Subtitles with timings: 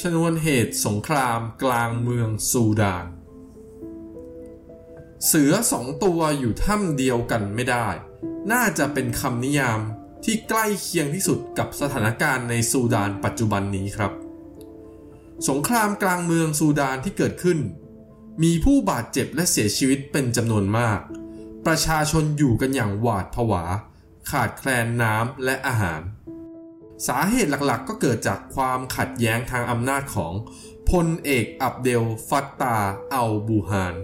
[0.00, 3.06] ชนวนเหตุสงครามกลางเมืองซูดาน
[5.26, 7.88] เสือสองตัวอยู่ถ้ำเดียวกันไม่ได้
[8.52, 9.80] น่าจะเป็นคำนิยาม
[10.24, 14.12] ที่ใกล้เคียงที่สุดกับสถานการณ์ในซูดานปัจจุบันนี้ครับ
[15.48, 17.58] สงครามกลางเมืองซูดานที่เกิดขึ้น
[18.42, 21.00] มีผู้บาดเจ็บและเสียชีวิตเป็นจำนวนมาก
[21.66, 23.64] ประชาชนอยู่กันอย่างหวาดผวา
[24.30, 26.00] ขาดแคลนน้ำและอาหาร
[27.06, 30.32] สาเหตุหลักๆ ก็เกิดจากความขัดแย้งทางอำนาจของ
[30.90, 32.76] พลเอกอับเดลฟัตตา
[33.12, 33.94] อัลบูฮาน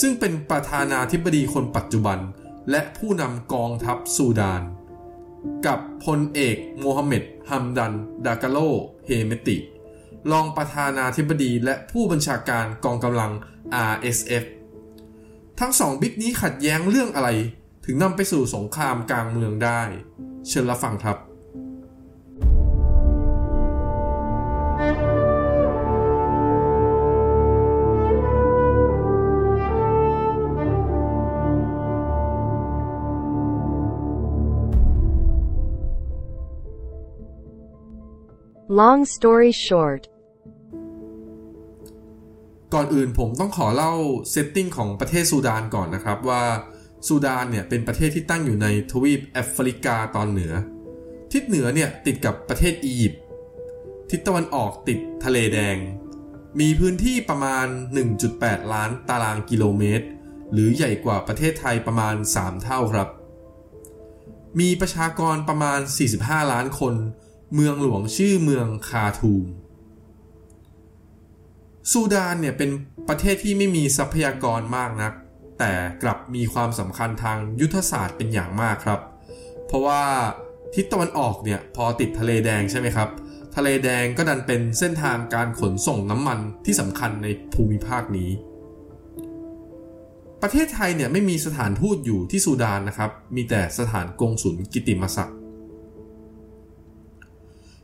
[0.00, 2.18] ซึ่งเป็นประธานาธิบดีคนปัจจุบัน
[2.70, 4.62] และผู้นำกองทัพซูดาน
[5.66, 7.92] กับพลเอกโมฮัมเหม็ดฮัมดัน
[8.26, 8.58] ดากาโล
[9.06, 9.56] เฮเมติ
[10.30, 13.32] รองประธานาธิบดีและผู้บัญชาการกองกำลัง
[13.92, 14.44] RSF
[15.60, 17.28] ทั้งสองบิ๊กนี้ขัดแย้งเรื่องอะไร
[17.84, 19.80] ถึงนำไปสู่สงครามกลางเมืองได้
[20.48, 21.18] เชิญรับฟังครับ
[38.80, 40.02] Long story short,
[42.74, 43.92] ก่อนอื่นผมต้องขอเล่า
[44.30, 46.42] setting ของประเทศซูดานก่อนนะครับว่า
[47.06, 50.52] ซูดานเนี่ยเป็นประเทศที่ตั้งอยู่ในทวีปแอฟริกาตอนเหนือ
[51.32, 53.22] ทิศเหนือเนี่ยติดกับประเทศอียิปต์
[54.10, 55.76] ทิศตะวันออกติดทะเลแดง
[56.60, 57.66] มีพื้นที่ประมาณ
[58.18, 60.06] 1.8 ล้านตารางกิโลเมตร
[60.52, 63.08] หรือใหญ่กว่าประเทศไทยประมาณ 3 เท่าครับ
[64.60, 65.80] มีประชากรประมาณ
[66.16, 66.96] 45 ล้านคน
[67.54, 69.46] เมืองหลวงชื่อเมืองคาร์ทูม
[71.92, 72.70] ซูดานเนี่ยเป็น
[73.08, 75.12] ประเทศที่ไม่มีทรัพยากรมากนัก
[75.58, 79.00] แต่กลับมีความสำคัญทางยุทธศาสตร์เป็นอย่างมากครับ
[79.66, 80.02] เพราะว่า
[80.74, 83.08] ทิศตะวันออกเนี่ยพอติดทะเลแดงใช่ไหมครับ
[83.56, 88.30] ทะเลแดงก็ดันเป็นเส้นทางการขนส่งน้ำมันที่สำคัญในภูมิภาคนี้
[90.42, 95.41] ประเทศไทยเนี่ยไม่มีสถานทูตอยู่ที่ซูดานนะครับ มีแต่สถานกงสุลกิติมศักดิ์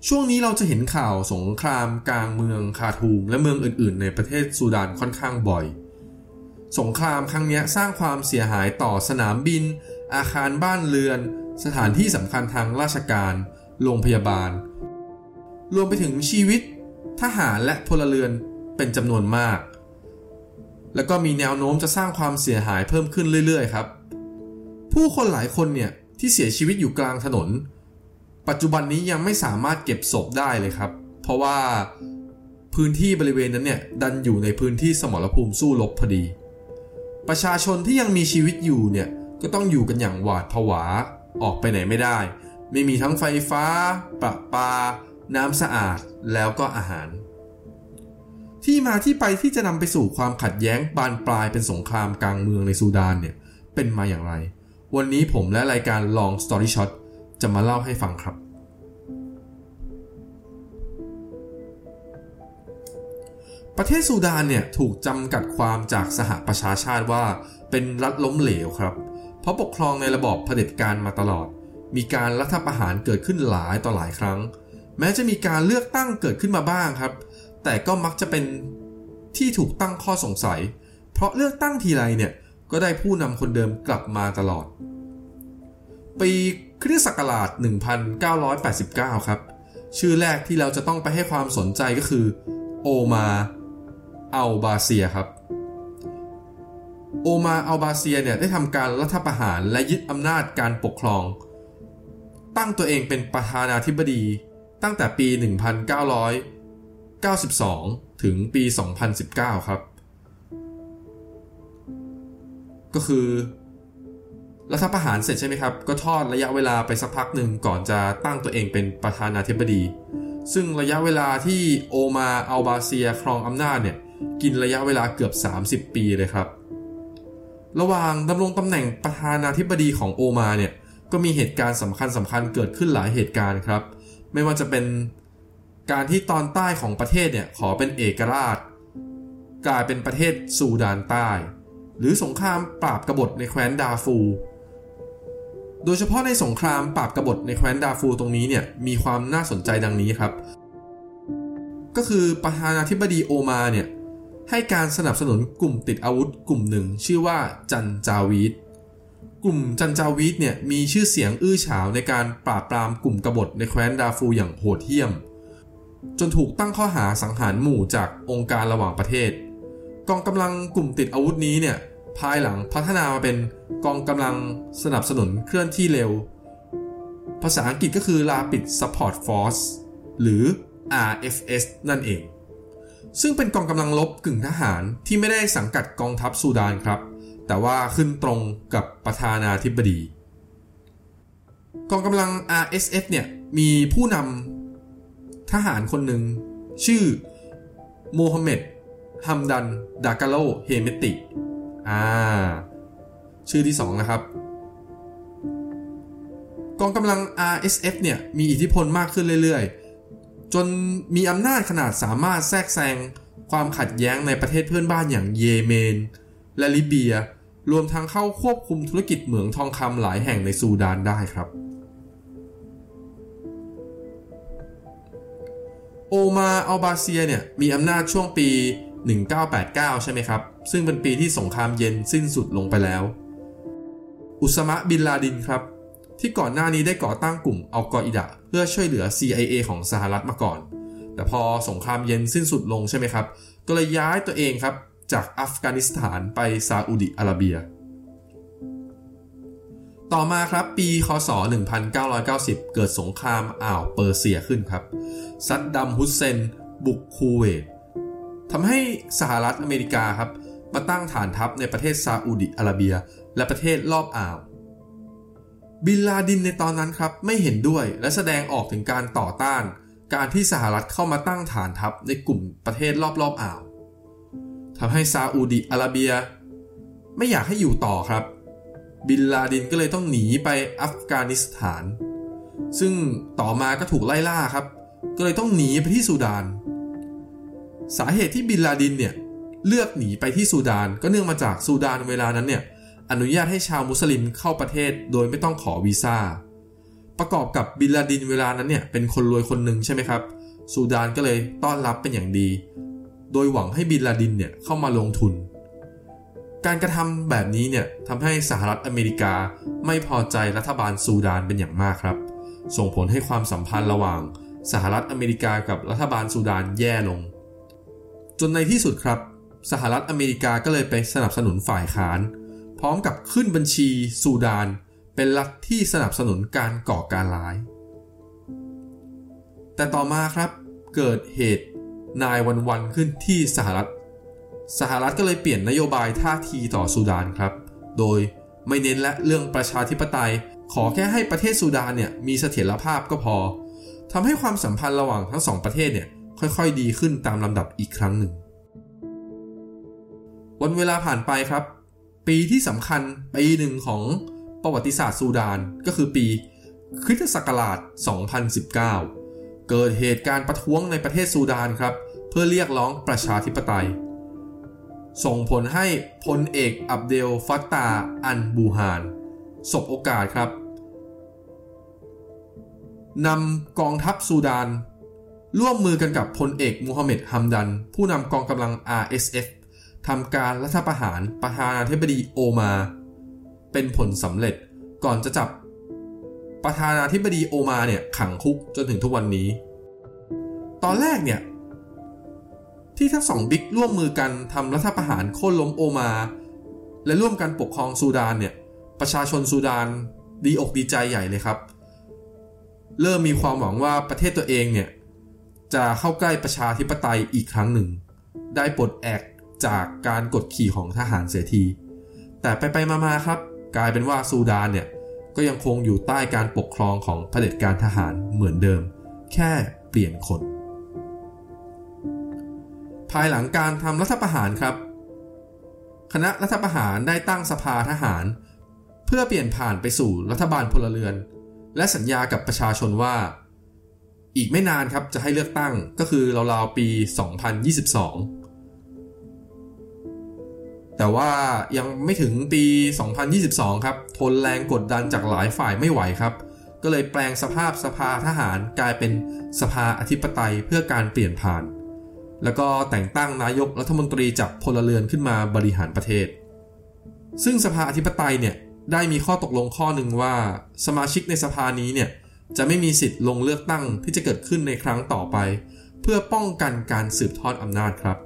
[0.06, 5.64] ช่วงนี้เราจะเห็นข่าวสงครามกลางเมืองคาทูมและเมืองอื่นๆ ในประเทศซูดานค่อนข้างบ่อย
[6.78, 9.62] สงครามครั้งนี้สร้างความเสียหายต่อสนามบิน
[10.14, 11.20] อาคารบ้านเรือน
[11.64, 13.34] สถานที่สำคัญทางราชการ
[13.82, 14.50] โรงพยาบาล
[15.74, 16.60] รวมไปถึงชีวิต
[17.20, 18.30] ทหารและพลเรือน
[18.76, 19.58] เป็นจำนวนมาก
[20.94, 23.86] แล้วก็มีแนวโน้มจะสร้างความเสียหายเพิ่มขึ้นเรื่อยๆ ครับ
[24.92, 27.48] ผู้คนหลายคนเนี่ยที่เสียชีวิตอยู่กลางถนน
[28.48, 30.90] ปัจจุบันนี้ยังไม่สามารถเก็บศพได้เลยครับ
[31.22, 31.58] เพราะว่า
[32.74, 36.24] พื้นที่บริเวณนั้นเนี่ยดันอยู่ในพื้นที่สมรภูมิสู้รบพอดี
[37.28, 39.08] ประชาชนที่ยังมีชีวิตอยู่เนี่ย
[39.42, 40.84] ก็ต้องอยู่กันอย่างหวาดผวา
[41.42, 42.18] ออกไปไหนไม่ได้
[42.72, 43.64] ไม่มีทั้งไฟฟ้า
[44.22, 44.72] ประปา
[45.36, 45.98] น้ำสะอาด
[46.32, 47.08] แล้วก็อาหาร
[48.64, 53.34] ที่มาที่ไปที่จะนำไปสู่ความขัดแย้งบานปลายเป็นสงครามกลางเมืองในซูดานเนี่ย
[53.74, 54.32] เป็นมาอย่างไร
[54.96, 56.90] วันนี้ผมและรายการ Long Story Shot
[57.42, 58.36] จะมาเล่าให้ฟังครับ
[63.76, 67.24] ประเทศซูดานเนี่ยถูกจำกัดความจากสหประชาชาติว่า
[67.70, 68.94] เป็นรัฐล้มเหลวครับ
[69.40, 71.46] เพราะปกครองในระบอบเผด็จการมาตลอด
[71.96, 74.38] มีการรัฐประหารเกิดขึ้นหลายต่อหลายครั้ง
[74.98, 77.12] แม้จะมีการเลือกตั้งเกิดขึ้นมาบ้างครับ
[77.64, 78.44] แต่ก็มักจะเป็น
[79.36, 80.60] ที่ถูกตั้งข้อสงสัย
[81.12, 82.32] เพราะเลือกตั้งทีไรเนี่ย
[82.70, 84.66] ก็ได้ผู้นำคนเดิมกลับมาตลอด
[86.20, 86.32] ปี
[86.82, 87.48] คริสต์ศักราช
[89.18, 89.40] 1989 ครับ
[89.98, 92.24] ชื่อแรกที่เราจะต้องไปให้ความสนใจก็คือ
[92.82, 93.26] โอมา
[94.34, 95.28] อัลบาเซียครับ
[97.22, 101.24] โอมาอัลบาเซียเนี่ยได้ทำการรัฐประหารและยึดอำนาจการปกครอง
[102.56, 104.22] ตั้งตัวเองเป็นประธานาธิบดี
[104.82, 105.28] ตั้งแต่ปี
[106.90, 108.62] 1992 ถึงปี
[109.14, 109.80] 2019 ครับ
[112.94, 113.26] ก็คือ
[114.72, 119.82] รัฐประหารเสร็จใช่ไหมครับ ก็ทอดระยะเวลาไปสักพักหนึ่งก่อนจะตั้งตัวเองเป็นประธานาธิบดี
[120.52, 123.96] ซึ่งระยะเวลาที่โอมาอัลบาเซียครองอำนาจเนี่ย
[124.42, 125.32] กินระยะเวลาเกือบ
[125.66, 126.46] 30 ปีเลยครับ
[127.80, 130.72] ระหว่างดำรงตำแหน่งประธานาธิบดีของโอมาเนี่ย
[131.12, 133.82] ก็มีเหตุการณ์สำคัญสำคัญเกิดขึ้นหลายเหตุการณ์ครับ
[134.32, 134.84] ไม่ว่าจะเป็น
[135.92, 138.58] การที่ตอนใต้ของประเทศเนี่ยขอเป็นเอกราช
[139.66, 141.28] กลายเป็นประเทศซูดานใต้
[141.98, 144.16] หรือสงครามปราบกบฏในแคว้นดาฟู
[145.84, 150.32] โดยเฉพาะในสงครามปราบกบฏในแคว้นดาฟูตรงนี้เนี่ยมีความน่าสนใจดังนี้ครับ
[151.96, 153.86] ก็คือประธานาธิบดีโอมาเนี่ย
[154.50, 157.38] ให้การสนับสนุนกลุ่มติดอาวุธกลุ่มหนึ่ง ชื่อว่า
[157.72, 158.52] จันจาวีด
[159.44, 165.10] กลุ่มจันจาวีดเนี่ยมีชื่อเสียงอื้อฉาวในการปราบปรามกลุ่มกบฏในแคว้นดาฟูอย่างโหดเหี้ยม
[166.18, 169.30] จนถูกตั้งข้อหาสังหารหมู่จากองค์การระหว่างประเทศ
[170.08, 171.76] กองกำลังกลุ่มติดอาวุธนี้เนี่ย
[172.18, 173.36] ภายหลังพัฒนามาเป็น
[173.84, 174.36] กองกำลัง
[174.82, 176.10] สนับสนุนเคลื่อนที่เร็ว
[177.42, 179.62] ภาษาอังกฤษก็คือ Rapid Support Force
[180.20, 180.42] หรือ
[181.10, 182.22] RFS นั่นเอง
[183.20, 187.00] ซึ่งเป็นกองกำลังลบกึ่งทหารที่ไม่ได้สังกัดกองทัพซูดานครับ
[187.46, 188.38] แต่ว่าขึ้นตรง
[188.74, 189.98] กับประธานาธิบดี
[191.90, 192.30] กองกำลัง
[192.62, 193.26] RSF เนี่ย
[193.58, 196.22] มีผู้นำทหารคนหนึ่ง
[196.86, 197.02] ชื่อ
[198.14, 198.60] โมฮัมเหม็ด
[199.26, 199.64] ฮัมดัน
[200.04, 200.36] ดากาโล
[200.66, 201.12] เฮเมติ
[201.88, 202.06] อ่า
[203.50, 204.20] ชื่อที่ 2 นะครับ
[206.80, 207.20] กองกำลัง
[207.54, 210.66] RSF เนี่ยมีอิทธิพลมากขึ้นเรื่อยๆ จน
[211.16, 212.96] มีอำนาจขนาดสามารถแทรกแซง
[213.50, 215.96] ความขัดแย้งในประเทศเพื่อนบ้านอย่างเยเมน
[216.58, 217.14] และลิเบีย
[217.70, 221.48] รวมทั้งเข้าควบคุมธุรกิจเหมืองทองคำหลายแห่งในซูดานได้ครับ
[226.10, 228.48] โอมาอัลบาเซียเนี่ยมีอำนาจช่วงปี
[229.16, 230.40] 1989 ใช่ไหมครับ
[230.70, 233.02] ซึ่งเป็นปีที่สงครามเย็นสิ้นสุดลงไปแล้ว
[234.42, 235.62] อุสมะบินลาดินครับ
[236.20, 240.58] ที่ก่อนหน้านี้ได้ก่อตั้งกลุ่มอัลกออิดะห์เพื่อช่วยเหลือ CIA ของสหรัฐมาก่อน
[241.14, 243.26] แต่พอสงครามเย็นสิ้นสุดลงใช่ไหมครับ
[243.66, 244.74] ก็เลยย้ายตัวเองครับ
[245.12, 247.56] จากอัฟกานิสถานไปซาอุดิอาระเบีย
[250.12, 251.30] ต่อมาครับปีคศ
[252.02, 254.82] 1990 เกิดสงครามอ่าวเปอร์เซียขึ้นครับ
[255.46, 256.38] ซัดดัมฮุสเซน
[256.84, 257.64] บุกคูเวต
[258.52, 258.78] ทำให้
[259.20, 260.30] สหรัฐอเมริกาครับ
[260.74, 262.94] มาตั้งฐานทัพในประเทศซาอุดิอาระเบีย
[263.36, 264.36] และประเทศรอบอ่าว
[265.86, 269.62] บินลาดินในตอนนั้นครับไม่เห็นด้วยและแสดงออกถึงการต่อต้าน
[270.14, 273.60] การที่สหรัฐเข้ามาตั้งฐานทัพในกลุ่มประเทศรอบๆออ่าว
[274.78, 276.10] ทำให้ซาอุดิอาระเบีย
[277.16, 278.24] ไม่อยากให้อยู่ต่อครับ
[279.08, 280.48] บินลาดินก็เลยต้องหนีไป
[280.80, 281.84] อัฟกานิสถาน
[282.78, 282.92] ซึ่ง
[283.40, 284.66] ต่อมาก็ถูกไล่ล่าครับ
[285.16, 286.44] ก็เลยต้องหนีไปที่ซูดาน
[287.96, 289.14] สาเหตุที่บินลาดินเนี่ย
[289.66, 292.62] เลือกหนีไปที่ซูดาน ก็เนื่องมาจากซูดานเวลานั้นเนี่ย
[293.10, 296.16] อนุญาตให้ชาวมุสลิมเข้าประเทศโดยไม่ต้องขอวีซ่า
[297.18, 300.22] ประกอบกับบินลาดินเวลานั้นเนี่ยเป็นคนรวยคนหนึ่งใช่ไหมครับ
[300.72, 302.48] ซูดานก็เลยต้อนรับเป็นอย่างดี
[303.32, 305.32] โดยหวังให้บินลาดินเนี่ยเข้ามาลงทุน
[306.66, 309.34] การกระทำแบบนี้เนี่ยทำให้สหรัฐอเมริกา
[309.86, 312.16] ไม่พอใจรัฐบาลซูดานเป็นอย่างมากครับ
[312.76, 314.20] ส่งผลให้ความสัมพันธ์ระหว่าง
[314.72, 317.20] สหรัฐอเมริกากับรัฐบาลซูดานแย่ลง
[318.40, 319.18] จนในที่สุดครับ
[319.70, 322.20] สหรัฐอเมริกาก็เลยไปสนับสนุนฝ่ายค้าน
[322.80, 323.88] พร้อมกับขึ้นบัญชี
[324.22, 324.66] ซูดาน
[325.16, 327.56] เป็นรัฐที่สนับสนุนการก่อการร้าย
[329.76, 330.50] แต่ต่อมาครับ
[330.96, 331.64] เกิดเหตุ
[332.22, 333.88] นายวันวันขึ้นที่สหรัฐ
[334.80, 337.52] สหรัฐก็เลยเปลี่ยนนโยบายท่าทีต่อซูดานครับ
[337.98, 338.18] โดย
[338.68, 340.32] ไม่เน้นและเรื่องประชาธิปไตย
[340.72, 343.36] ขอแค่ให้ประเทศซูดานเนี่ยมีเสถียรภาพก็พอ
[344.12, 346.08] ทำให้ความสัมพันธ์ระหว่างทั้งสองประเทศเนี่ย
[346.40, 348.32] ค่อยๆดีขึ้นตามลำดับอีกครั้งหนึ่ง
[350.62, 351.64] วันเวลาผ่านไปครับ
[352.28, 353.02] ปีที่สำคัญ
[353.34, 354.02] ปีหนึ่งของ
[354.62, 356.26] ประวัติศาสตร์ซูดานก็คือปี
[357.04, 357.78] คริสตศักราช
[358.54, 361.94] 2019 เกิดเหตุการณ์ประท้วงในประเทศซูดานครับ
[362.30, 363.86] เพื่อเรียกร้องประชาธิปไตย
[365.24, 365.86] ส่งผลให้
[366.26, 367.88] พลเอกอับเดลฟัตตา
[368.24, 369.02] อันบูฮาน
[369.72, 370.50] สบโอกาสครับ
[373.26, 374.68] นำกองทัพซูดาน
[375.58, 379.46] ร่วมมือกันกับพลเอกมูฮัมหม็ดฮัมดัน ผู้นำกองกำลัง RSF
[380.06, 382.70] ทำการรัฐประหารประธานาธิบดีโอมา
[383.72, 384.54] เป็นผลสำเร็จ
[385.04, 385.48] ก่อนจะจับ
[386.64, 389.48] ประธานาธิบดีโอมาเนี่ยขังคุกจนถึงทุกวันนี้
[390.84, 391.40] ตอนแรกเนี่ย
[392.96, 396.10] ที่ทั้งสองบิ๊กร่วมมือกันทำรัฐประหารโค่นล้มโอมา
[397.06, 398.54] และร่วมกันปกครองซูดานเนี่ย
[399.00, 399.86] ประชาชนซูดาน
[400.44, 401.58] ดีอกดีใจใหญ่เลยครับ
[403.02, 404.88] เริ่มมีความหวังว่าประเทศตัวเองเนี่ย
[405.74, 407.88] จะเข้าใกล้ประชาธิปไตยอีกครั้งหนึ่ง
[408.56, 409.22] ได้ปลดแอก
[409.66, 411.64] จากการกดขี่ของทหารเสียที
[412.42, 413.38] แต่ไปไปมาๆครับ
[413.76, 414.86] กลายเป็นว่าซูดานเนี่ย
[415.36, 418.82] ก็ยังคงอยู่ใต้การปกครองของเผด็จการทหารเหมือนเดิม
[419.32, 419.52] แค่
[419.90, 420.40] เปลี่ยนคน
[423.10, 424.74] ภายหลังการทำรัฐประหารครับ
[426.12, 428.24] คณะรัฐประหารได้ตั้งสภาทหาร
[429.06, 431.14] เพื่อเปลี่ยนผ่านไปสู่รัฐบาลพลเรือน
[431.76, 433.16] และสัญญากับประชาชนว่า
[434.38, 436.98] อีกไม่นานครับจะให้เลือกตั้งก็คือราวๆปี 2022
[440.98, 441.30] แต่ว่า
[441.76, 442.64] ยังไม่ถึงปี
[443.24, 446.34] 2022 ครับ ทนแรงกดดันจากหลายฝ่ายไม่ไหวครับ
[446.82, 449.12] ก็เลยแปลงสภาพสภาทหารกลายเป็น
[449.60, 451.62] สภาอธิปไตยเพื่อการเปลี่ยนผ่าน
[452.44, 456.26] แล้วก็แต่งตั้งนายกรัฐมนตรีจากพลเรือนขึ้นมาบริหารประเทศ
[457.44, 458.54] ซึ่งสภาอธิปไตยเนี่ย
[458.92, 460.34] ได้มีข้อตกลงข้อหนึ่งว่า
[460.86, 462.08] สมาชิกในสภานี้เนี่ย
[462.56, 465.36] จะไม่มีสิทธิ์ลงเลือกตั้งที่จะเกิดขึ้นในครั้งต่อไป
[466.02, 468.18] เพื่อป้องกันการสืบทอดอำนาจครับ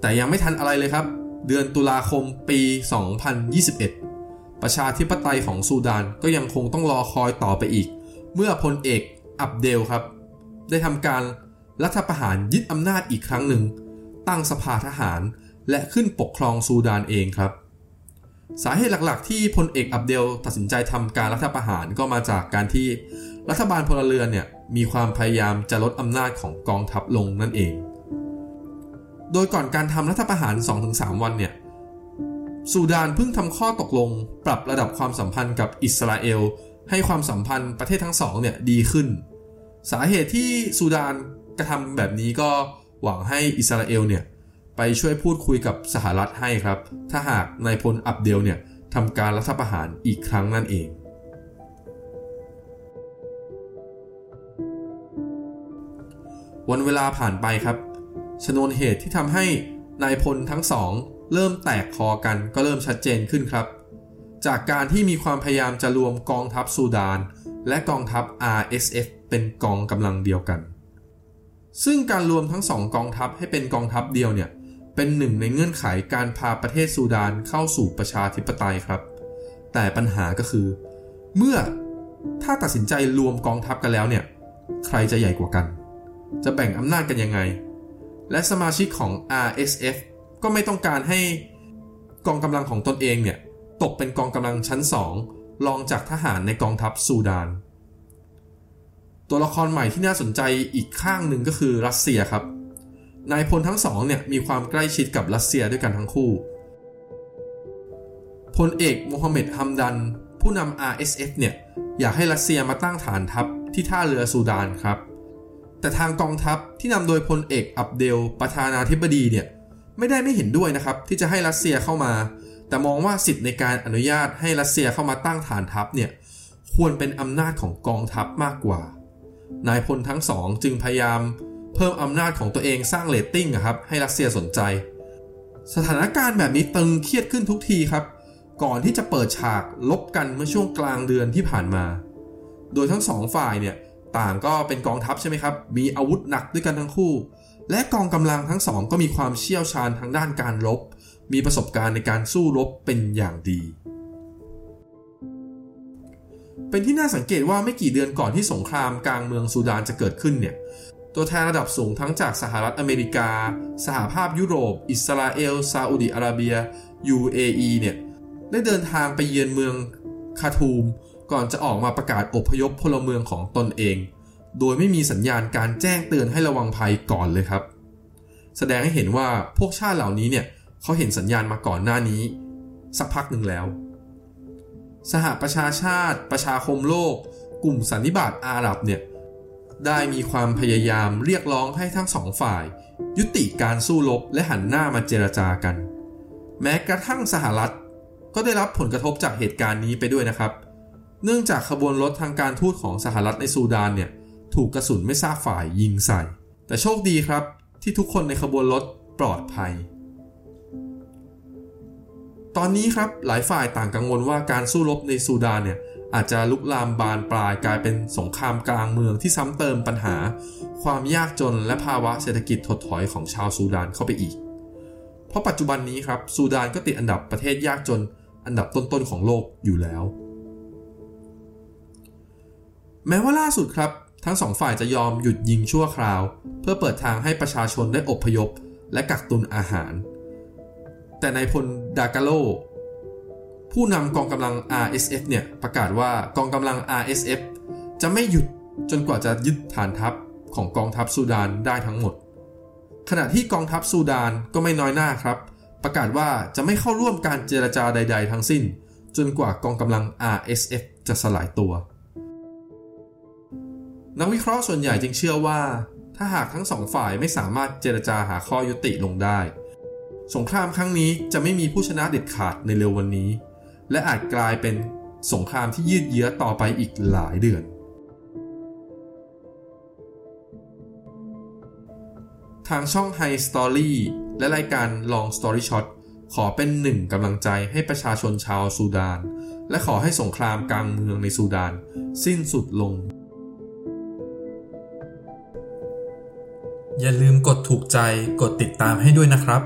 [0.00, 1.06] แต่ยังไม่ทันอะไรเลยครับ
[1.46, 2.60] เดือนตุลาคมปี
[3.82, 7.88] 2021 ประชาธิปไตยของซูดานก็ยังคงต้องรอคอยต่อไปอีก
[8.34, 9.02] เมื่อพลเอก
[9.40, 10.02] อับเดลครับ
[10.70, 11.22] ได้ทำการ
[11.82, 13.62] รัฐประหารยึดอำนาจอีกครั้งหนึ่ง
[14.28, 15.20] ตั้งสภาทหาร
[15.70, 17.52] และขึ้นปกครองซูดานเองครับ
[18.64, 22.88] สาเหตุหลักๆ ที่พลเอกอับเดลตัดสินใจทำการรัฐประหารก็มาจากการที่
[23.50, 27.72] รัฐบาลพลเรือนเนี่ยมีความพยายามจะลดอำนาจของกองทัพลงนั่นเอง
[29.32, 30.54] โดยก่อนการทำรัฐประหาร
[30.88, 31.52] 2-3 วันเนี่ย
[32.72, 34.10] ซูดานเพิ่งทำข้อตกลง
[34.46, 36.40] ปรับระดับความสัมพันธ์กับอิสราเอล
[36.90, 39.06] ให้ความสัมพันธ์ประเทศทั้งสองเนี่ยดีขึ้น
[39.90, 41.14] สาเหตุที่ซูดาน
[41.58, 42.50] กระทำแบบนี้ก็
[43.02, 44.22] หวังให้อิสราเอลเนี่ย
[44.82, 46.78] ไปช่วยพูดคุยกับสหรัฐให้ครับ
[47.10, 48.58] ถ้าหากนายพลอับเดลเนี่ย
[48.94, 50.88] ทำการรัฐประหารอีกครั้งนั่นเอง
[56.70, 57.76] วันเวลาผ่านไปครับ
[58.44, 59.44] ชนวนเหตุที่ทำให้
[60.02, 60.92] นายพลทั้งสอง
[61.34, 63.66] เริ่มแตกคอกันก็เริ่มชัดเจนขึ้นครับ
[64.46, 67.18] จากการที่มีความพยายามจะรวมกองทัพซูดาน
[67.68, 68.24] และกองทัพ
[68.58, 70.60] RSF เป็นกองกำลังเดียวกัน
[71.84, 74.50] ซึ่งการรวมทั้งสองกองทัพให้เป็นกองทัพเดียวเนี่ย
[74.94, 79.00] เป็นหนึ่งในเงื่อนไขการพาประเทศซูดานเข้าสู่ประชาธิปไตยครับ
[79.72, 80.66] แต่ปัญหาก็คือ
[81.36, 81.56] เมื่อ
[82.42, 84.24] ถ้าตัดสินใจรวมกองทัพกันแล้วเนี่ย
[84.86, 85.66] ใครจะใหญ่กว่ากัน
[86.44, 87.38] จะแบ่งอำนาจกันยังไง
[88.30, 89.12] และสมาชิกของ
[89.46, 89.96] RSF
[90.42, 91.20] ก็ไม่ต้องการให้
[92.26, 93.38] กองกำลังของตนเองเนี่ย
[93.82, 95.14] ตกเป็นกองกำลังชั้นสอง
[95.66, 97.48] รองจากทหารในกองทัพซูดาน
[99.28, 100.40] ตัวละครใหม่ที่น่าสนใจ
[100.74, 102.44] อีกข้างหนึ่งก็คือรัสเซียครับ
[103.32, 106.30] นายพลทั้งสองเนี่ยมีความใกล้ชิดกับรัสเซียด้วยกันทั้งคู่
[108.56, 109.96] พลเอกโมฮัมเหม็ดฮัมดัน
[110.40, 111.54] ผู้นำ RSF เนี่ย
[112.00, 114.98] อยากให้รัสเซียมาตั้งฐานทัพที่ท่าเรือซูดานครับ
[115.80, 119.46] แต่ทางกองทัพที่นำโดยพลเอกอับเดลประธานาธิบดีเนี่ย
[119.98, 122.12] ไม่ได้ไม่เห็นด้วยนะครับที่จะให้รัสเซียเข้ามา
[122.68, 126.10] แต่มองว่าสิทธิ์ในการอนุญาตให้รัสเซียเข้ามาตั้งฐานทัพเนี่ย
[126.74, 128.80] ควรเป็นอำนาจของกองทัพมากกว่า
[129.68, 131.20] นายพลทั้งสองจึงพยายาม
[131.74, 134.60] เพิ่มอำนาจของตัวเองสร้างเรตติ้งครับให้รัสเซียสนใจ
[135.74, 138.04] สถานการณ์แบบนี้ตึงเครียดขึ้นทุกทีครับ
[138.62, 141.84] ก่อนที่จะเปิดฉากลบกันเมื่อช่วงกลางเดือนที่ผ่านมา
[142.74, 143.76] โดยทั้งสองฝ่ายเนี่ย
[144.18, 147.12] ต่างก็เป็นกองทัพใช่ไหมครับ มีอาวุธหนักด้วยกันทั้งคู่
[147.70, 150.80] และกองกำลังทั้งสองก็มีความเชี่ยวชาญทางด้านการรบ
[151.32, 153.60] มีประสบการณ์ในการสู้รบเป็นอย่างดี
[156.70, 160.54] เป็นที่น่าสังเกตว่าไม่กี่เดือนก่อนที่สงครามกลางเมืองซูดานจะเกิดขึ้นเนี่ย
[161.14, 163.30] ตัวแทนระดับสูงทั้งจากสหรัฐอเมริกา
[163.86, 166.54] สหภาพยุโรป อิสราเอล ซาอุดิอาระเบีย
[167.16, 167.96] UAE เนี่ย
[168.50, 169.74] ได้เดินทางไปเยือนเมือง
[170.40, 170.84] คาทูม
[171.32, 173.96] ก่อนจะออกมาประกาศอพยพพลเมืองของตนเอง
[174.58, 177.62] โดยไม่มีสัญญาณการแจ้งเตือนให้ระวังภัยก่อนเลยครับ
[178.58, 180.44] แสดงให้เห็นว่าพวกชาติเหล่านี้เนี่ย
[180.82, 182.22] เขาเห็นสัญญาณมาก่อนหน้านี้
[182.98, 183.66] สักพักหนึ่งแล้ว
[185.12, 187.14] สหประชาชาติ ประชาคมโลก
[187.64, 189.00] กลุ่มสันนิบาตอาหรับเนี่ย
[189.86, 192.64] ได้มีความพยายามเรียกร้องให้ทั้งสองฝ่าย
[193.18, 195.76] ยุติการสู้รบและหันหน้ามาเจรจากัน
[196.62, 197.72] แม้กระทั่งสหรัฐ
[198.34, 200.52] ก็ได้รับผลกระทบจากเหตุการณ์นี้ไปด้วยนะครับ
[201.24, 204.10] เนื่องจากขบวนรถทางการทูตของสหรัฐในซูดานเนี่ย
[204.54, 206.20] ถูกกระสุนไม่ทราบฝ่ายยิงใส่
[206.66, 207.42] แต่โชคดีครับ
[207.82, 208.84] ที่ทุกคนในขบวนรถ
[209.20, 209.72] ปลอดภัย
[212.56, 215.78] ตอนนี้ครับหลายฝ่ายต่างกังวลว่าการสู้รบในซูดานเนี่ย
[216.14, 220.16] อาจจะลุกลามบานปลายกลายเป็นสงครามกลางเมืองที่ซ้ำเติมปัญหา
[220.82, 224.34] ความยากจนและภาวะเศรษฐกิจถดถอยของชาวซูดานเข้าไปอีก
[225.28, 228.00] เพราะปัจจุบันนี้ครับซูดานก็ติดอันดับประเทศยากจน
[228.46, 230.02] อันดับต้นๆของโลกอยู่แล้ว
[233.08, 233.90] แม้ว่าล่าสุดครับ
[234.24, 236.22] ทั้งสองฝ่ายจะยอมหยุดยิงชั่วคราว
[236.60, 238.48] เพื่อเปิดทางให้ประชาชนได้อบพยพ
[238.92, 239.92] และกักตุนอาหาร
[241.20, 241.64] แต่นายพล
[241.98, 242.30] ดากาโล
[243.72, 247.40] ผู้นำกองกำลัง RSF เนี่ยประกาศว่ากองกำลัง RSF
[248.02, 248.46] จะไม่หยุด
[248.90, 250.14] จนกว่าจะยึดฐานทัพ
[250.54, 252.14] ของกองทัพซูดานได้ทั้งหมด
[253.10, 255.38] ขณะที่กองทัพซูดานก็ไม่น้อยหน้าครับ
[255.84, 258.62] ประกาศว่าจะไม่เข้าร่วมการเจรจาใด ๆ ทั้งสิ้น
[259.16, 260.04] จนกว่ากองกำลัง
[260.36, 261.72] RSF จะสลายตัว
[264.20, 265.60] นักวิเคราะห์ส่วนใหญ่จึงเชื่อว่า
[266.16, 269.38] ถ้าหากทั้งสองฝ่ายไม่สามารถเจรจาหาข้อยุติลงได้
[270.34, 273.30] สงครามครั้งนี้จะไม่มีผู้ชนะเด็ดขาดในเร็ววันนี้
[273.90, 274.74] และอาจกลายเป็น
[275.32, 277.62] สงครามที่ยืดเยื้อต่อไปอีกหลายเดือน
[282.68, 283.90] ทางช่อง High Story
[284.38, 285.86] และรายการ Long Story Shot
[286.34, 289.18] ขอเป็นหนึ่งกำลังใจให้ประชาชนชาวซูดาน
[289.70, 291.72] และขอให้สงครามกลางเมืองในซูดาน
[292.24, 292.94] สิ้นสุดลง
[297.00, 297.98] อย่าลืมกดถูกใจ
[298.40, 299.62] กดติดตามให้ด้วยนะครับ